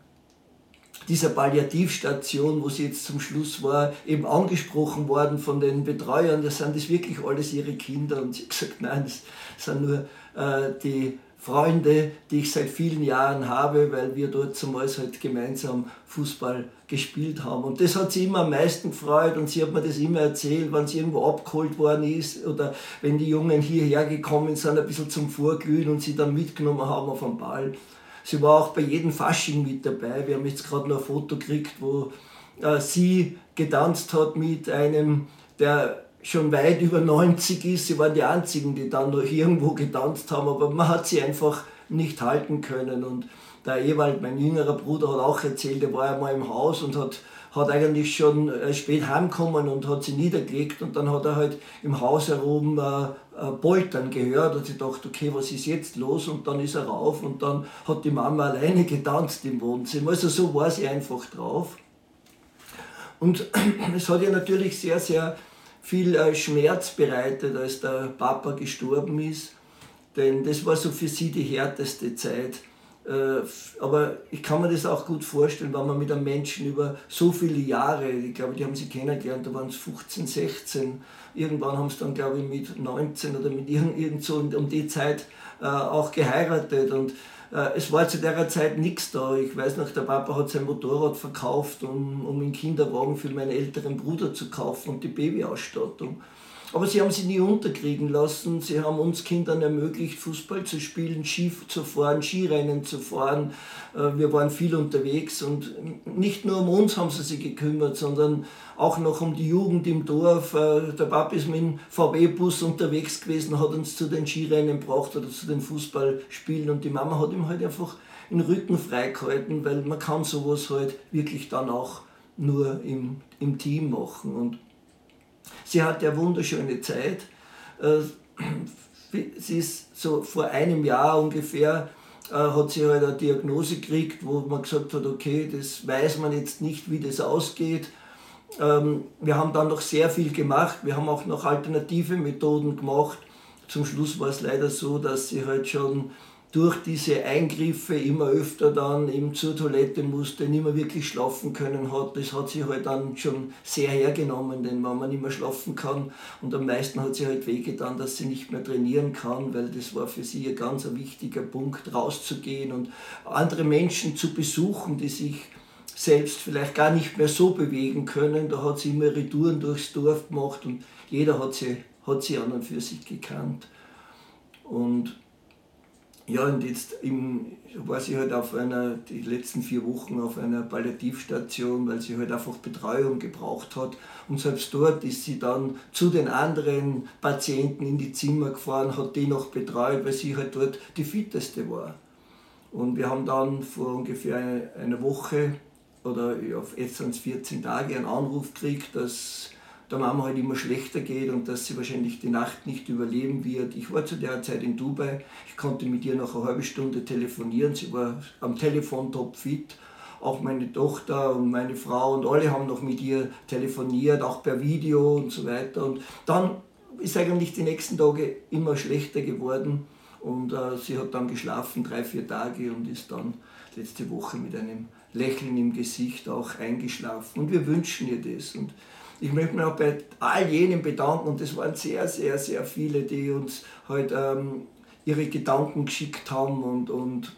dieser 1.07 1.29
Palliativstation, 1.29 2.61
wo 2.63 2.69
sie 2.69 2.85
jetzt 2.85 3.05
zum 3.05 3.19
Schluss 3.19 3.61
war, 3.61 3.93
eben 4.05 4.25
angesprochen 4.25 5.07
worden 5.07 5.37
von 5.37 5.59
den 5.59 5.83
Betreuern, 5.83 6.43
das 6.43 6.57
sind 6.57 6.75
das 6.75 6.89
wirklich 6.89 7.23
alles 7.23 7.53
ihre 7.53 7.73
Kinder 7.73 8.21
und 8.21 8.35
sie 8.35 8.43
hat 8.43 8.49
gesagt, 8.49 8.81
nein, 8.81 9.03
das 9.03 9.21
sind 9.57 9.81
nur 9.81 10.05
äh, 10.35 10.73
die 10.83 11.17
Freunde, 11.45 12.09
die 12.31 12.39
ich 12.39 12.51
seit 12.51 12.69
vielen 12.69 13.03
Jahren 13.03 13.47
habe, 13.47 13.91
weil 13.91 14.15
wir 14.15 14.29
dort 14.29 14.55
zumeist 14.55 14.97
halt 14.97 15.21
gemeinsam 15.21 15.85
Fußball 16.07 16.65
gespielt 16.87 17.43
haben. 17.43 17.63
Und 17.63 17.79
das 17.79 17.95
hat 17.95 18.11
sie 18.11 18.23
immer 18.23 18.39
am 18.39 18.49
meisten 18.49 18.89
gefreut 18.89 19.37
und 19.37 19.47
sie 19.47 19.61
hat 19.61 19.71
mir 19.71 19.81
das 19.81 19.97
immer 19.99 20.21
erzählt, 20.21 20.73
wenn 20.73 20.87
sie 20.87 20.97
irgendwo 20.97 21.29
abgeholt 21.29 21.77
worden 21.77 22.03
ist 22.03 22.47
oder 22.47 22.73
wenn 23.03 23.19
die 23.19 23.29
Jungen 23.29 23.61
hierher 23.61 24.05
gekommen 24.05 24.55
sind, 24.55 24.79
ein 24.79 24.87
bisschen 24.87 25.11
zum 25.11 25.29
Vorglühen 25.29 25.89
und 25.89 26.01
sie 26.01 26.15
dann 26.15 26.33
mitgenommen 26.33 26.81
haben 26.81 27.09
auf 27.09 27.19
den 27.19 27.37
Ball. 27.37 27.75
Sie 28.25 28.41
war 28.41 28.59
auch 28.59 28.67
bei 28.69 28.81
jedem 28.81 29.11
Fasching 29.11 29.61
mit 29.61 29.85
dabei. 29.85 30.25
Wir 30.25 30.35
haben 30.35 30.47
jetzt 30.47 30.67
gerade 30.67 30.89
noch 30.89 30.97
ein 30.97 31.03
Foto 31.03 31.37
gekriegt, 31.37 31.73
wo 31.79 32.11
äh, 32.59 32.81
sie 32.81 33.37
getanzt 33.53 34.13
hat 34.13 34.35
mit 34.35 34.67
einem, 34.67 35.27
der 35.59 36.05
schon 36.23 36.51
weit 36.51 36.81
über 36.81 37.01
90 37.01 37.63
ist. 37.65 37.85
Sie 37.85 37.99
waren 37.99 38.15
die 38.15 38.23
einzigen, 38.23 38.73
die 38.73 38.89
dann 38.89 39.11
noch 39.11 39.23
irgendwo 39.23 39.75
getanzt 39.75 40.31
haben, 40.31 40.47
aber 40.47 40.71
man 40.71 40.87
hat 40.87 41.05
sie 41.05 41.21
einfach 41.21 41.65
nicht 41.87 42.19
halten 42.19 42.61
können. 42.61 43.03
Und 43.03 43.27
der 43.63 43.85
Ewald, 43.85 44.23
mein 44.23 44.39
jüngerer 44.39 44.73
Bruder, 44.73 45.13
hat 45.13 45.19
auch 45.19 45.43
erzählt, 45.43 45.83
er 45.83 45.93
war 45.93 46.09
einmal 46.09 46.33
im 46.33 46.49
Haus 46.49 46.81
und 46.81 46.97
hat, 46.97 47.19
hat 47.51 47.69
eigentlich 47.69 48.15
schon 48.15 48.49
äh, 48.49 48.73
spät 48.73 49.07
heimgekommen 49.07 49.69
und 49.69 49.87
hat 49.87 50.03
sich 50.03 50.17
niedergelegt 50.17 50.81
und 50.81 50.95
dann 50.95 51.11
hat 51.11 51.25
er 51.25 51.35
halt 51.35 51.59
im 51.83 52.01
Haus 52.01 52.29
herum 52.29 52.79
äh, 52.79 53.07
poltern 53.61 54.09
gehört 54.09 54.55
und 54.55 54.65
sie 54.65 54.77
dachte, 54.77 55.09
okay, 55.09 55.31
was 55.33 55.51
ist 55.51 55.65
jetzt 55.65 55.95
los? 55.95 56.27
Und 56.27 56.47
dann 56.47 56.59
ist 56.59 56.75
er 56.75 56.85
rauf 56.85 57.21
und 57.23 57.41
dann 57.41 57.65
hat 57.87 58.05
die 58.05 58.11
Mama 58.11 58.49
alleine 58.49 58.85
getanzt 58.85 59.45
im 59.45 59.59
Wohnzimmer. 59.61 60.11
Also 60.11 60.29
so 60.29 60.53
war 60.53 60.71
sie 60.71 60.87
einfach 60.87 61.25
drauf. 61.25 61.77
Und 63.19 63.45
es 63.95 64.09
hat 64.09 64.21
ihr 64.21 64.31
natürlich 64.31 64.79
sehr, 64.79 64.99
sehr 64.99 65.35
viel 65.81 66.15
äh, 66.15 66.33
Schmerz 66.33 66.91
bereitet, 66.91 67.55
als 67.55 67.81
der 67.81 68.13
Papa 68.17 68.51
gestorben 68.51 69.19
ist. 69.19 69.53
Denn 70.15 70.43
das 70.43 70.65
war 70.65 70.75
so 70.75 70.89
für 70.91 71.07
sie 71.07 71.31
die 71.31 71.43
härteste 71.43 72.15
Zeit. 72.15 72.59
Äh, 73.07 73.45
aber 73.79 74.17
ich 74.31 74.41
kann 74.41 74.61
mir 74.61 74.69
das 74.69 74.85
auch 74.85 75.05
gut 75.05 75.23
vorstellen, 75.23 75.73
wenn 75.73 75.85
man 75.85 75.99
mit 75.99 76.11
einem 76.11 76.23
Menschen 76.23 76.65
über 76.65 76.95
so 77.07 77.31
viele 77.31 77.59
Jahre, 77.59 78.09
ich 78.09 78.33
glaube, 78.33 78.55
die 78.55 78.65
haben 78.65 78.75
sie 78.75 78.89
kennengelernt, 78.89 79.45
da 79.45 79.53
waren 79.53 79.69
es 79.69 79.75
15, 79.75 80.25
16, 80.25 81.01
irgendwann 81.35 81.77
haben 81.77 81.89
sie 81.89 81.97
dann, 81.99 82.15
glaube 82.15 82.39
ich, 82.39 82.49
mit 82.49 82.79
19 82.79 83.35
oder 83.35 83.49
mit 83.49 83.69
irgend, 83.69 83.97
irgend 83.97 84.23
so 84.23 84.37
um 84.37 84.69
die 84.69 84.87
Zeit 84.87 85.25
äh, 85.61 85.65
auch 85.65 86.11
geheiratet. 86.11 86.91
Und 86.91 87.11
äh, 87.51 87.75
es 87.75 87.91
war 87.91 88.07
zu 88.07 88.17
der 88.17 88.49
Zeit 88.49 88.79
nichts 88.79 89.11
da. 89.11 89.35
Ich 89.35 89.55
weiß 89.55 89.77
noch, 89.77 89.89
der 89.91 90.01
Papa 90.01 90.35
hat 90.35 90.49
sein 90.49 90.65
Motorrad 90.65 91.15
verkauft, 91.15 91.83
um, 91.83 92.25
um 92.25 92.41
einen 92.41 92.53
Kinderwagen 92.53 93.17
für 93.17 93.29
meinen 93.29 93.51
älteren 93.51 93.97
Bruder 93.97 94.33
zu 94.33 94.49
kaufen 94.49 94.89
und 94.89 95.03
die 95.03 95.09
Babyausstattung. 95.09 96.21
Aber 96.73 96.87
sie 96.87 96.99
haben 97.01 97.11
sie 97.11 97.23
nie 97.23 97.39
unterkriegen 97.39 98.09
lassen. 98.09 98.59
Sie 98.59 98.81
haben 98.81 98.99
uns 98.99 99.23
Kindern 99.23 99.61
ermöglicht, 99.61 100.17
Fußball 100.19 100.63
zu 100.63 100.79
spielen, 100.79 101.23
Ski 101.23 101.51
zu 101.67 101.83
fahren, 101.83 102.21
Skirennen 102.21 102.83
zu 102.83 102.99
fahren. 102.99 103.53
Äh, 103.95 104.17
wir 104.17 104.33
waren 104.33 104.49
viel 104.49 104.75
unterwegs 104.75 105.41
und 105.41 105.75
nicht 106.05 106.45
nur 106.45 106.59
um 106.59 106.69
uns 106.69 106.97
haben 106.97 107.11
sie 107.11 107.23
sich 107.23 107.39
gekümmert, 107.39 107.97
sondern 107.97 108.45
auch 108.77 108.97
noch 108.97 109.21
um 109.21 109.35
die 109.35 109.47
Jugend 109.47 109.87
im 109.87 110.05
Dorf. 110.05 110.53
Äh, 110.53 110.93
der 110.97 111.05
Papa 111.05 111.35
ist 111.35 111.47
mit 111.47 111.57
dem 111.57 111.79
VW-Bus 111.89 112.63
unterwegs 112.63 113.21
gewesen, 113.21 113.59
hat 113.59 113.69
uns 113.69 113.95
zu 113.95 114.07
den 114.07 114.27
Skirennen 114.27 114.79
gebracht 114.79 115.15
oder 115.15 115.29
zu 115.29 115.45
den 115.45 115.61
Fußballspielen 115.61 116.69
und 116.69 116.83
die 116.83 116.89
Mama 116.89 117.19
hat 117.19 117.31
ihm 117.31 117.47
halt 117.47 117.63
einfach 117.63 117.95
den 118.29 118.41
Rücken 118.41 118.77
freigehalten, 118.77 119.63
weil 119.63 119.81
man 119.83 119.99
kann 119.99 120.23
sowas 120.23 120.69
halt 120.69 120.95
wirklich 121.11 121.47
dann 121.49 121.69
auch 121.69 122.01
nur 122.37 122.81
im, 122.83 123.17
im 123.39 123.57
Team 123.57 123.91
machen. 123.91 124.35
Und 124.35 124.59
Sie 125.63 125.81
hatte 125.81 126.07
eine 126.07 126.17
wunderschöne 126.17 126.81
Zeit. 126.81 127.23
Äh, 127.81 128.01
sie 129.37 129.59
ist 129.59 129.95
so 129.95 130.21
vor 130.21 130.45
einem 130.45 130.83
Jahr 130.83 131.21
ungefähr, 131.21 131.89
äh, 132.29 132.35
hat 132.35 132.71
sie 132.71 132.85
halt 132.85 133.03
eine 133.03 133.13
Diagnose 133.13 133.75
gekriegt, 133.75 134.25
wo 134.25 134.41
man 134.41 134.61
gesagt 134.61 134.93
hat, 134.93 135.05
okay, 135.05 135.49
das 135.51 135.87
weiß 135.87 136.17
man 136.17 136.31
jetzt 136.31 136.61
nicht, 136.61 136.89
wie 136.89 136.99
das 136.99 137.21
ausgeht. 137.21 137.89
Ähm, 138.59 139.05
wir 139.21 139.35
haben 139.35 139.53
dann 139.53 139.67
noch 139.67 139.81
sehr 139.81 140.09
viel 140.09 140.31
gemacht, 140.31 140.79
wir 140.83 140.95
haben 140.95 141.09
auch 141.09 141.25
noch 141.25 141.45
alternative 141.45 142.15
Methoden 142.15 142.77
gemacht. 142.77 143.17
Zum 143.67 143.85
Schluss 143.85 144.19
war 144.19 144.29
es 144.29 144.41
leider 144.41 144.69
so, 144.69 144.99
dass 144.99 145.29
sie 145.29 145.45
halt 145.45 145.67
schon 145.67 146.11
durch 146.55 146.77
diese 146.83 147.25
Eingriffe 147.25 147.97
immer 147.97 148.27
öfter 148.27 148.71
dann 148.71 149.09
eben 149.09 149.35
zur 149.35 149.57
Toilette 149.57 150.03
musste, 150.03 150.47
nicht 150.47 150.63
mehr 150.63 150.73
wirklich 150.73 151.05
schlafen 151.05 151.51
können 151.51 151.91
hat. 151.91 152.15
Das 152.15 152.31
hat 152.31 152.47
sie 152.47 152.63
halt 152.63 152.85
dann 152.85 153.17
schon 153.17 153.51
sehr 153.61 153.89
hergenommen, 153.89 154.63
denn 154.63 154.81
wenn 154.81 154.97
man 154.97 155.09
nicht 155.09 155.21
mehr 155.21 155.31
schlafen 155.31 155.75
kann 155.75 156.13
und 156.41 156.55
am 156.55 156.65
meisten 156.65 157.01
hat 157.01 157.13
sie 157.13 157.25
halt 157.25 157.45
wehgetan, 157.45 157.97
dass 157.97 158.15
sie 158.15 158.27
nicht 158.27 158.53
mehr 158.53 158.63
trainieren 158.63 159.11
kann, 159.11 159.53
weil 159.53 159.69
das 159.69 159.93
war 159.93 160.07
für 160.07 160.23
sie 160.23 160.47
ein 160.47 160.55
ganz 160.55 160.87
wichtiger 160.93 161.41
Punkt, 161.41 161.93
rauszugehen 161.93 162.71
und 162.71 162.89
andere 163.25 163.65
Menschen 163.65 164.15
zu 164.15 164.33
besuchen, 164.33 164.97
die 164.97 165.09
sich 165.09 165.41
selbst 165.93 166.37
vielleicht 166.37 166.73
gar 166.73 166.91
nicht 166.91 167.17
mehr 167.17 167.27
so 167.27 167.49
bewegen 167.49 168.05
können. 168.05 168.47
Da 168.47 168.63
hat 168.63 168.79
sie 168.79 168.91
immer 168.91 169.13
Retouren 169.13 169.59
durchs 169.59 169.91
Dorf 169.91 170.29
gemacht 170.29 170.65
und 170.65 170.85
jeder 171.09 171.37
hat 171.37 171.53
sie, 171.53 171.83
hat 172.07 172.23
sie 172.23 172.37
an 172.37 172.53
und 172.53 172.63
für 172.63 172.79
sich 172.79 173.05
gekannt. 173.05 173.67
Und 174.63 175.17
ja, 176.27 176.45
und 176.45 176.63
jetzt 176.63 177.03
im, 177.03 177.57
war 177.75 177.99
sie 177.99 178.17
halt 178.17 178.33
auf 178.33 178.55
einer, 178.55 178.95
die 178.95 179.21
letzten 179.21 179.61
vier 179.61 179.85
Wochen 179.85 180.19
auf 180.19 180.39
einer 180.39 180.63
Palliativstation, 180.63 181.87
weil 181.87 182.01
sie 182.01 182.17
halt 182.17 182.31
einfach 182.31 182.55
Betreuung 182.57 183.19
gebraucht 183.19 183.75
hat. 183.75 183.95
Und 184.27 184.39
selbst 184.39 184.73
dort 184.73 185.03
ist 185.03 185.23
sie 185.23 185.37
dann 185.37 185.75
zu 185.91 186.09
den 186.09 186.27
anderen 186.27 187.07
Patienten 187.21 187.85
in 187.85 187.99
die 187.99 188.11
Zimmer 188.11 188.49
gefahren, 188.49 188.97
hat 188.97 189.15
die 189.15 189.27
noch 189.27 189.47
betreut, 189.47 190.03
weil 190.03 190.13
sie 190.13 190.35
halt 190.35 190.55
dort 190.55 190.79
die 190.97 191.03
fitteste 191.03 191.69
war. 191.69 191.93
Und 192.71 192.97
wir 192.97 193.09
haben 193.09 193.25
dann 193.25 193.61
vor 193.61 193.95
ungefähr 193.95 194.73
einer 194.77 195.01
Woche 195.01 195.55
oder 196.03 196.35
jetzt 196.75 196.97
sind 196.97 197.11
es 197.11 197.19
14 197.19 197.63
Tage 197.63 197.95
einen 197.95 198.05
Anruf 198.05 198.53
gekriegt, 198.53 198.95
dass 198.95 199.51
der 199.89 199.99
Mama 199.99 200.25
halt 200.25 200.37
immer 200.37 200.55
schlechter 200.55 201.01
geht 201.01 201.29
und 201.29 201.47
dass 201.47 201.65
sie 201.65 201.77
wahrscheinlich 201.77 202.19
die 202.19 202.29
Nacht 202.29 202.65
nicht 202.65 202.89
überleben 202.89 203.43
wird. 203.43 203.75
Ich 203.75 203.91
war 203.91 204.05
zu 204.05 204.15
der 204.15 204.41
Zeit 204.41 204.63
in 204.63 204.77
Dubai, 204.77 205.23
ich 205.47 205.57
konnte 205.57 205.85
mit 205.85 206.05
ihr 206.05 206.15
noch 206.15 206.35
eine 206.35 206.45
halbe 206.45 206.63
Stunde 206.63 207.05
telefonieren, 207.05 207.75
sie 207.75 207.91
war 207.93 208.21
am 208.41 208.55
Telefon 208.55 209.11
topfit. 209.11 209.77
Auch 210.21 210.41
meine 210.41 210.71
Tochter 210.71 211.35
und 211.35 211.51
meine 211.51 211.75
Frau 211.75 212.15
und 212.15 212.25
alle 212.25 212.49
haben 212.49 212.65
noch 212.65 212.81
mit 212.81 212.99
ihr 213.01 213.29
telefoniert, 213.47 214.23
auch 214.23 214.41
per 214.41 214.59
Video 214.59 215.17
und 215.17 215.31
so 215.31 215.45
weiter. 215.45 215.85
Und 215.85 216.01
dann 216.25 216.55
ist 216.99 217.17
eigentlich 217.17 217.53
die 217.53 217.61
nächsten 217.61 217.97
Tage 217.97 218.37
immer 218.49 218.75
schlechter 218.75 219.21
geworden 219.21 219.85
und 220.21 220.53
äh, 220.53 220.77
sie 220.77 220.97
hat 220.97 221.13
dann 221.13 221.27
geschlafen, 221.27 221.83
drei, 221.83 222.03
vier 222.03 222.25
Tage 222.25 222.71
und 222.73 222.87
ist 222.87 223.11
dann 223.11 223.35
letzte 223.75 224.09
Woche 224.09 224.37
mit 224.37 224.55
einem 224.55 224.87
Lächeln 225.13 225.55
im 225.57 225.73
Gesicht 225.73 226.27
auch 226.27 226.57
eingeschlafen. 226.59 227.41
Und 227.41 227.51
wir 227.51 227.67
wünschen 227.67 228.07
ihr 228.07 228.21
das. 228.21 228.55
Und 228.55 228.73
ich 229.19 229.31
möchte 229.31 229.55
mich 229.55 229.65
auch 229.65 229.75
bei 229.75 229.97
all 230.19 230.47
jenen 230.49 230.81
bedanken 230.81 231.29
und 231.29 231.41
das 231.41 231.55
waren 231.55 231.75
sehr, 231.75 232.07
sehr, 232.07 232.37
sehr 232.37 232.63
viele, 232.65 233.01
die 233.03 233.31
uns 233.31 233.63
halt 233.87 234.11
ähm, 234.11 234.63
ihre 235.05 235.25
Gedanken 235.27 235.85
geschickt 235.85 236.29
haben 236.31 236.63
und, 236.63 236.89
und 236.89 237.31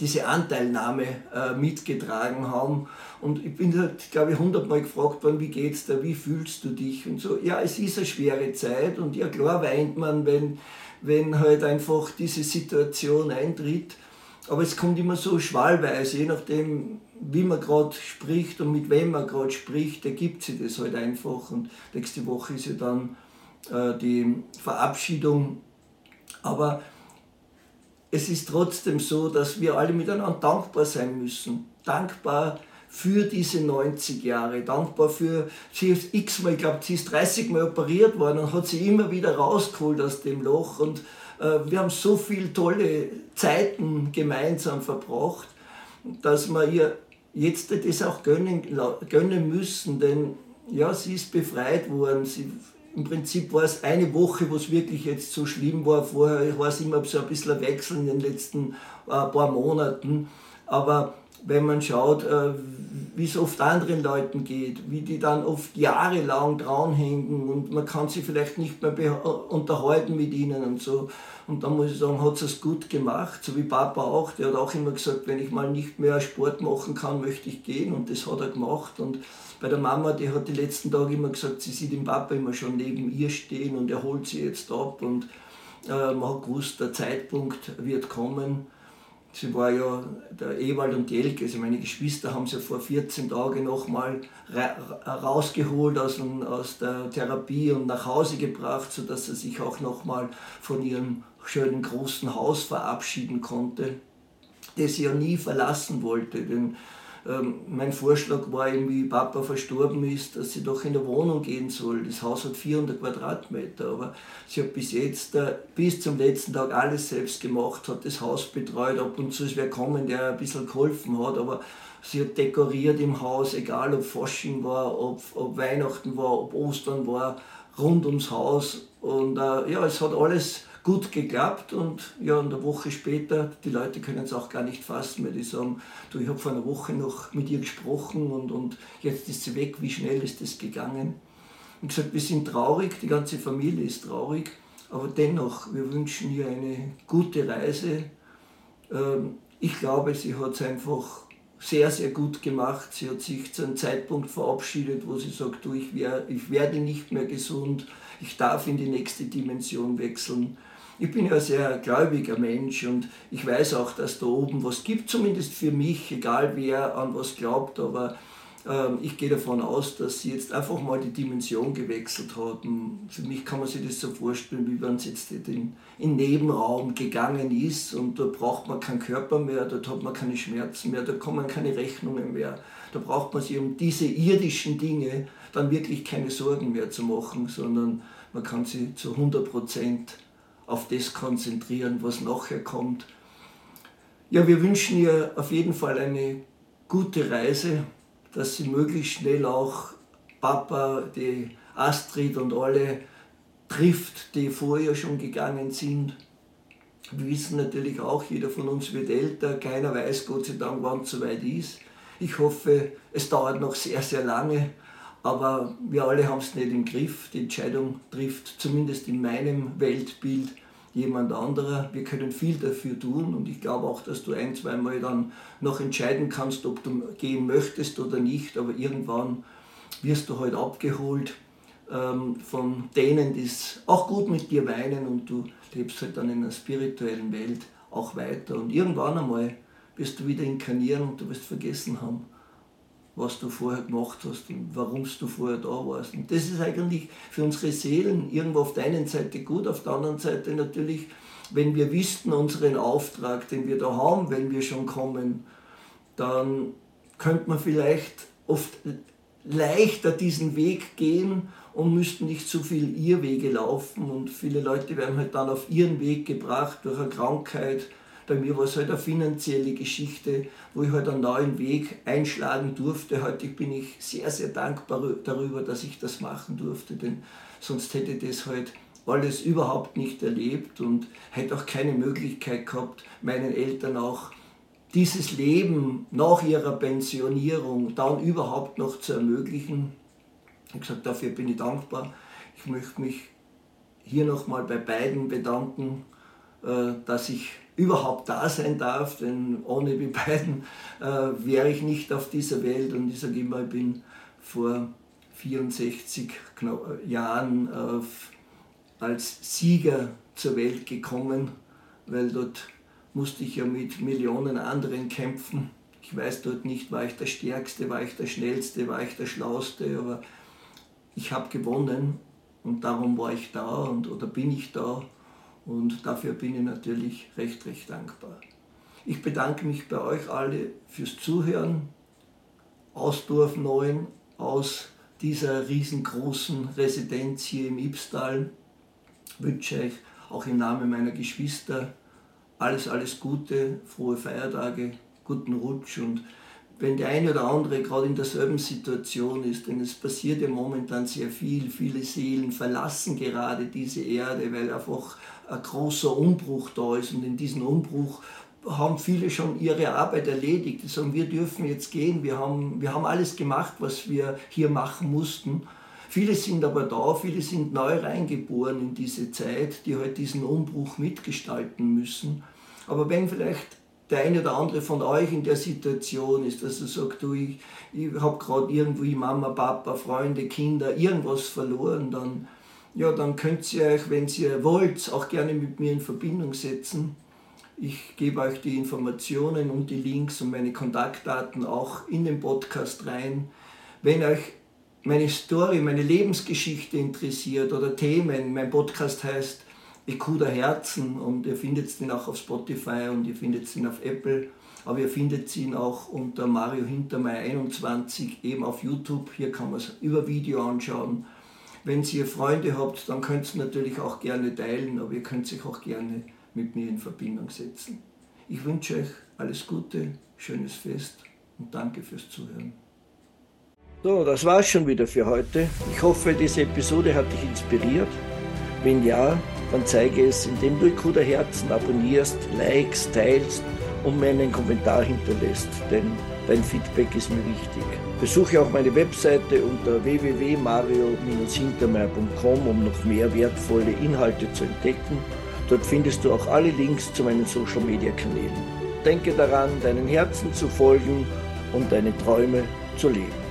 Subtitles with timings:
[0.00, 2.88] diese Anteilnahme äh, mitgetragen haben.
[3.20, 6.70] Und ich bin halt, glaube ich, hundertmal gefragt worden, wie geht's da, wie fühlst du
[6.70, 7.38] dich und so.
[7.42, 10.58] Ja, es ist eine schwere Zeit und ja, klar weint man, wenn,
[11.02, 13.96] wenn halt einfach diese Situation eintritt.
[14.48, 19.12] Aber es kommt immer so schwallweise, je nachdem, wie man gerade spricht und mit wem
[19.12, 21.50] man gerade spricht, ergibt sich das halt einfach.
[21.50, 23.16] Und nächste Woche ist ja dann
[23.70, 25.62] äh, die Verabschiedung.
[26.42, 26.82] Aber
[28.10, 31.66] es ist trotzdem so, dass wir alle miteinander dankbar sein müssen.
[31.82, 37.50] Dankbar für diese 90 Jahre, dankbar für, sie ist x-mal, ich glaube, sie ist 30
[37.50, 40.78] Mal operiert worden und hat sie immer wieder rausgeholt aus dem Loch.
[40.78, 41.02] Und
[41.44, 45.48] wir haben so viele tolle Zeiten gemeinsam verbracht,
[46.22, 46.98] dass wir ihr
[47.34, 48.62] jetzt das auch gönnen,
[49.08, 50.34] gönnen müssen, denn
[50.70, 52.24] ja, sie ist befreit worden.
[52.24, 52.50] Sie,
[52.94, 56.04] Im Prinzip war es eine Woche, wo es wirklich jetzt so schlimm war.
[56.04, 58.74] Vorher war es immer so ein bisschen ein Wechsel in den letzten
[59.06, 60.28] äh, paar Monaten.
[60.66, 61.14] Aber
[61.46, 62.54] wenn man schaut, äh,
[63.16, 68.08] wie es oft anderen Leuten geht, wie die dann oft jahrelang dranhängen und man kann
[68.08, 71.08] sich vielleicht nicht mehr unterhalten mit ihnen und so.
[71.46, 74.32] Und dann muss ich sagen, hat es gut gemacht, so wie Papa auch.
[74.32, 77.62] Der hat auch immer gesagt, wenn ich mal nicht mehr Sport machen kann, möchte ich
[77.62, 78.98] gehen und das hat er gemacht.
[78.98, 79.18] Und
[79.60, 82.52] bei der Mama, die hat die letzten Tage immer gesagt, sie sieht den Papa immer
[82.52, 85.28] schon neben ihr stehen und er holt sie jetzt ab und
[85.86, 88.66] äh, man hat gewusst, der Zeitpunkt wird kommen.
[89.34, 90.00] Sie war ja,
[90.30, 94.20] der Ewald und die Elke, also meine Geschwister haben sie vor 14 Tagen nochmal
[95.04, 100.28] rausgeholt aus, aus der Therapie und nach Hause gebracht, sodass sie sich auch nochmal
[100.60, 103.96] von ihrem schönen großen Haus verabschieden konnte.
[104.76, 106.42] das ja nie verlassen wollte.
[106.42, 106.76] Denn
[107.26, 111.42] ähm, mein Vorschlag war eben, wie Papa verstorben ist, dass sie doch in der Wohnung
[111.42, 112.04] gehen soll.
[112.04, 114.14] Das Haus hat 400 Quadratmeter, aber
[114.46, 118.44] sie hat bis jetzt, äh, bis zum letzten Tag alles selbst gemacht, hat das Haus
[118.46, 118.98] betreut.
[118.98, 121.60] Ab und zu ist wer kommen, der ein bisschen geholfen hat, aber
[122.02, 127.06] sie hat dekoriert im Haus, egal ob Fasching war, ob, ob Weihnachten war, ob Ostern
[127.06, 127.36] war,
[127.78, 128.88] rund ums Haus.
[129.00, 134.00] Und äh, ja, es hat alles gut geklappt und ja, eine Woche später, die Leute
[134.00, 136.92] können es auch gar nicht fassen, weil die sagen, du, ich habe vor einer Woche
[136.92, 141.14] noch mit ihr gesprochen und, und jetzt ist sie weg, wie schnell ist das gegangen?
[141.80, 144.50] Und gesagt, wir sind traurig, die ganze Familie ist traurig,
[144.90, 148.04] aber dennoch, wir wünschen ihr eine gute Reise.
[148.92, 151.24] Ähm, ich glaube, sie hat es einfach
[151.58, 152.92] sehr, sehr gut gemacht.
[152.92, 156.78] Sie hat sich zu einem Zeitpunkt verabschiedet, wo sie sagt, du, ich, wär, ich werde
[156.78, 157.86] nicht mehr gesund,
[158.20, 160.58] ich darf in die nächste Dimension wechseln
[160.98, 164.84] ich bin ja ein sehr gläubiger Mensch und ich weiß auch, dass da oben was
[164.84, 168.16] gibt, zumindest für mich, egal wer an was glaubt, aber
[168.66, 172.64] ähm, ich gehe davon aus, dass sie jetzt einfach mal die Dimension gewechselt hat.
[172.64, 176.16] Und für mich kann man sich das so vorstellen, wie wenn es jetzt in den
[176.16, 180.90] Nebenraum gegangen ist und da braucht man keinen Körper mehr, dort hat man keine Schmerzen
[180.90, 182.58] mehr, da kommen keine Rechnungen mehr.
[182.92, 187.48] Da braucht man sich um diese irdischen Dinge dann wirklich keine Sorgen mehr zu machen,
[187.48, 190.16] sondern man kann sie zu 100 Prozent
[190.66, 193.06] auf das konzentrieren, was nachher kommt.
[194.30, 196.40] Ja, wir wünschen ihr auf jeden Fall eine
[196.88, 197.84] gute Reise,
[198.32, 199.92] dass sie möglichst schnell auch
[200.40, 203.00] Papa, die Astrid und alle
[203.68, 206.16] trifft, die vorher schon gegangen sind.
[207.12, 211.02] Wir wissen natürlich auch, jeder von uns wird älter, keiner weiß Gott sei Dank, wann
[211.02, 211.80] es soweit ist.
[212.18, 214.70] Ich hoffe, es dauert noch sehr, sehr lange,
[215.24, 217.30] aber wir alle haben es nicht im Griff.
[217.32, 220.50] Die Entscheidung trifft zumindest in meinem Weltbild
[220.92, 221.88] jemand anderer.
[221.94, 225.80] Wir können viel dafür tun und ich glaube auch, dass du ein, zweimal dann noch
[225.80, 229.44] entscheiden kannst, ob du gehen möchtest oder nicht, aber irgendwann
[230.02, 231.32] wirst du halt abgeholt
[231.90, 236.28] ähm, von denen, die es auch gut mit dir weinen und du lebst halt dann
[236.28, 239.56] in einer spirituellen Welt auch weiter und irgendwann einmal
[239.96, 242.26] wirst du wieder inkarnieren und du wirst vergessen haben,
[243.16, 246.14] was du vorher gemacht hast und warum du vorher da warst.
[246.14, 249.92] Und das ist eigentlich für unsere Seelen irgendwo auf der einen Seite gut, auf der
[249.92, 251.06] anderen Seite natürlich,
[251.50, 255.44] wenn wir wüssten unseren Auftrag, den wir da haben, wenn wir schon kommen,
[256.16, 256.74] dann
[257.18, 258.72] könnte man vielleicht oft
[259.44, 264.10] leichter diesen Weg gehen und müssten nicht zu viel Irrwege laufen.
[264.10, 267.86] Und viele Leute werden halt dann auf ihren Weg gebracht durch eine Krankheit,
[268.26, 272.74] bei mir war es halt eine finanzielle Geschichte, wo ich halt einen neuen Weg einschlagen
[272.74, 273.22] durfte.
[273.22, 277.22] Heute bin ich sehr, sehr dankbar darüber, dass ich das machen durfte, denn
[277.60, 278.72] sonst hätte das halt
[279.06, 284.30] alles überhaupt nicht erlebt und hätte auch keine Möglichkeit gehabt, meinen Eltern auch
[284.94, 289.92] dieses Leben nach ihrer Pensionierung dann überhaupt noch zu ermöglichen.
[290.72, 292.14] Ich gesagt, dafür bin ich dankbar.
[292.56, 293.22] Ich möchte mich
[294.04, 296.04] hier nochmal bei beiden bedanken,
[296.62, 300.64] äh, dass ich überhaupt da sein darf, denn ohne die beiden
[301.00, 302.92] äh, wäre ich nicht auf dieser Welt.
[302.92, 304.02] Und ich sage immer, ich bin
[304.40, 304.88] vor
[305.34, 306.30] 64
[307.06, 311.50] Jahren äh, als Sieger zur Welt gekommen,
[312.06, 312.68] weil dort
[313.12, 315.70] musste ich ja mit Millionen anderen kämpfen.
[316.02, 319.26] Ich weiß dort nicht, war ich der Stärkste, war ich der Schnellste, war ich der
[319.26, 320.22] Schlauste, aber
[321.14, 322.18] ich habe gewonnen
[322.62, 325.02] und darum war ich da und, oder bin ich da
[325.66, 328.40] und dafür bin ich natürlich recht, recht dankbar.
[329.06, 331.88] Ich bedanke mich bei euch alle fürs Zuhören
[332.94, 334.06] aus Dorf 9,
[334.38, 334.88] aus
[335.20, 338.50] dieser riesengroßen Residenz hier im Ibstal.
[339.38, 339.92] Wünsche euch
[340.30, 341.94] auch im Namen meiner Geschwister
[342.58, 344.92] alles, alles Gute, frohe Feiertage,
[345.24, 346.24] guten Rutsch und
[346.78, 351.06] wenn der eine oder andere gerade in derselben Situation ist, denn es passiert ja momentan
[351.06, 355.16] sehr viel, viele Seelen verlassen gerade diese Erde, weil einfach
[355.48, 358.22] ein großer Umbruch da ist und in diesem Umbruch
[358.68, 360.82] haben viele schon ihre Arbeit erledigt.
[360.82, 364.70] Die sagen, wir dürfen jetzt gehen, wir haben, wir haben alles gemacht, was wir hier
[364.70, 365.62] machen mussten.
[366.08, 370.98] Viele sind aber da, viele sind neu reingeboren in diese Zeit, die halt diesen Umbruch
[370.98, 372.42] mitgestalten müssen.
[372.86, 373.66] Aber wenn vielleicht
[374.10, 377.58] der eine oder andere von euch in der Situation ist, dass er sagt, du, ich,
[377.92, 382.46] ich habe gerade irgendwie Mama, Papa, Freunde, Kinder, irgendwas verloren, dann,
[382.94, 387.16] ja, dann könnt ihr euch, wenn ihr wollt, auch gerne mit mir in Verbindung setzen.
[387.76, 393.06] Ich gebe euch die Informationen und die Links und meine Kontaktdaten auch in den Podcast
[393.06, 393.48] rein.
[394.02, 394.38] Wenn euch
[395.02, 399.63] meine Story, meine Lebensgeschichte interessiert oder Themen, mein Podcast heißt
[400.06, 404.48] Ekuda Herzen und ihr findet ihn auch auf Spotify und ihr findet ihn auf Apple.
[404.84, 409.30] Aber ihr findet ihn auch unter Mario Hintermeier 21 eben auf YouTube.
[409.34, 411.24] Hier kann man es über Video anschauen.
[411.84, 415.64] Wenn ihr Freunde habt, dann könnt ihr natürlich auch gerne teilen, aber ihr könnt sich
[415.64, 416.22] auch gerne
[416.54, 418.02] mit mir in Verbindung setzen.
[418.48, 421.16] Ich wünsche euch alles Gute, schönes Fest
[421.58, 422.72] und danke fürs Zuhören.
[424.02, 425.68] So, das war's schon wieder für heute.
[425.90, 428.08] Ich hoffe, diese Episode hat dich inspiriert.
[428.82, 429.38] Wenn ja,
[429.72, 433.62] dann zeige es, indem du Ikuda Herzen abonnierst, likest, teilst
[434.04, 436.12] und mir einen Kommentar hinterlässt, denn
[436.46, 437.82] dein Feedback ist mir wichtig.
[438.20, 445.16] Besuche auch meine Webseite unter www.mario-hintermeier.com, um noch mehr wertvolle Inhalte zu entdecken.
[445.68, 448.52] Dort findest du auch alle Links zu meinen Social Media Kanälen.
[449.04, 451.26] Denke daran, deinen Herzen zu folgen
[451.72, 452.62] und deine Träume
[452.96, 453.43] zu leben.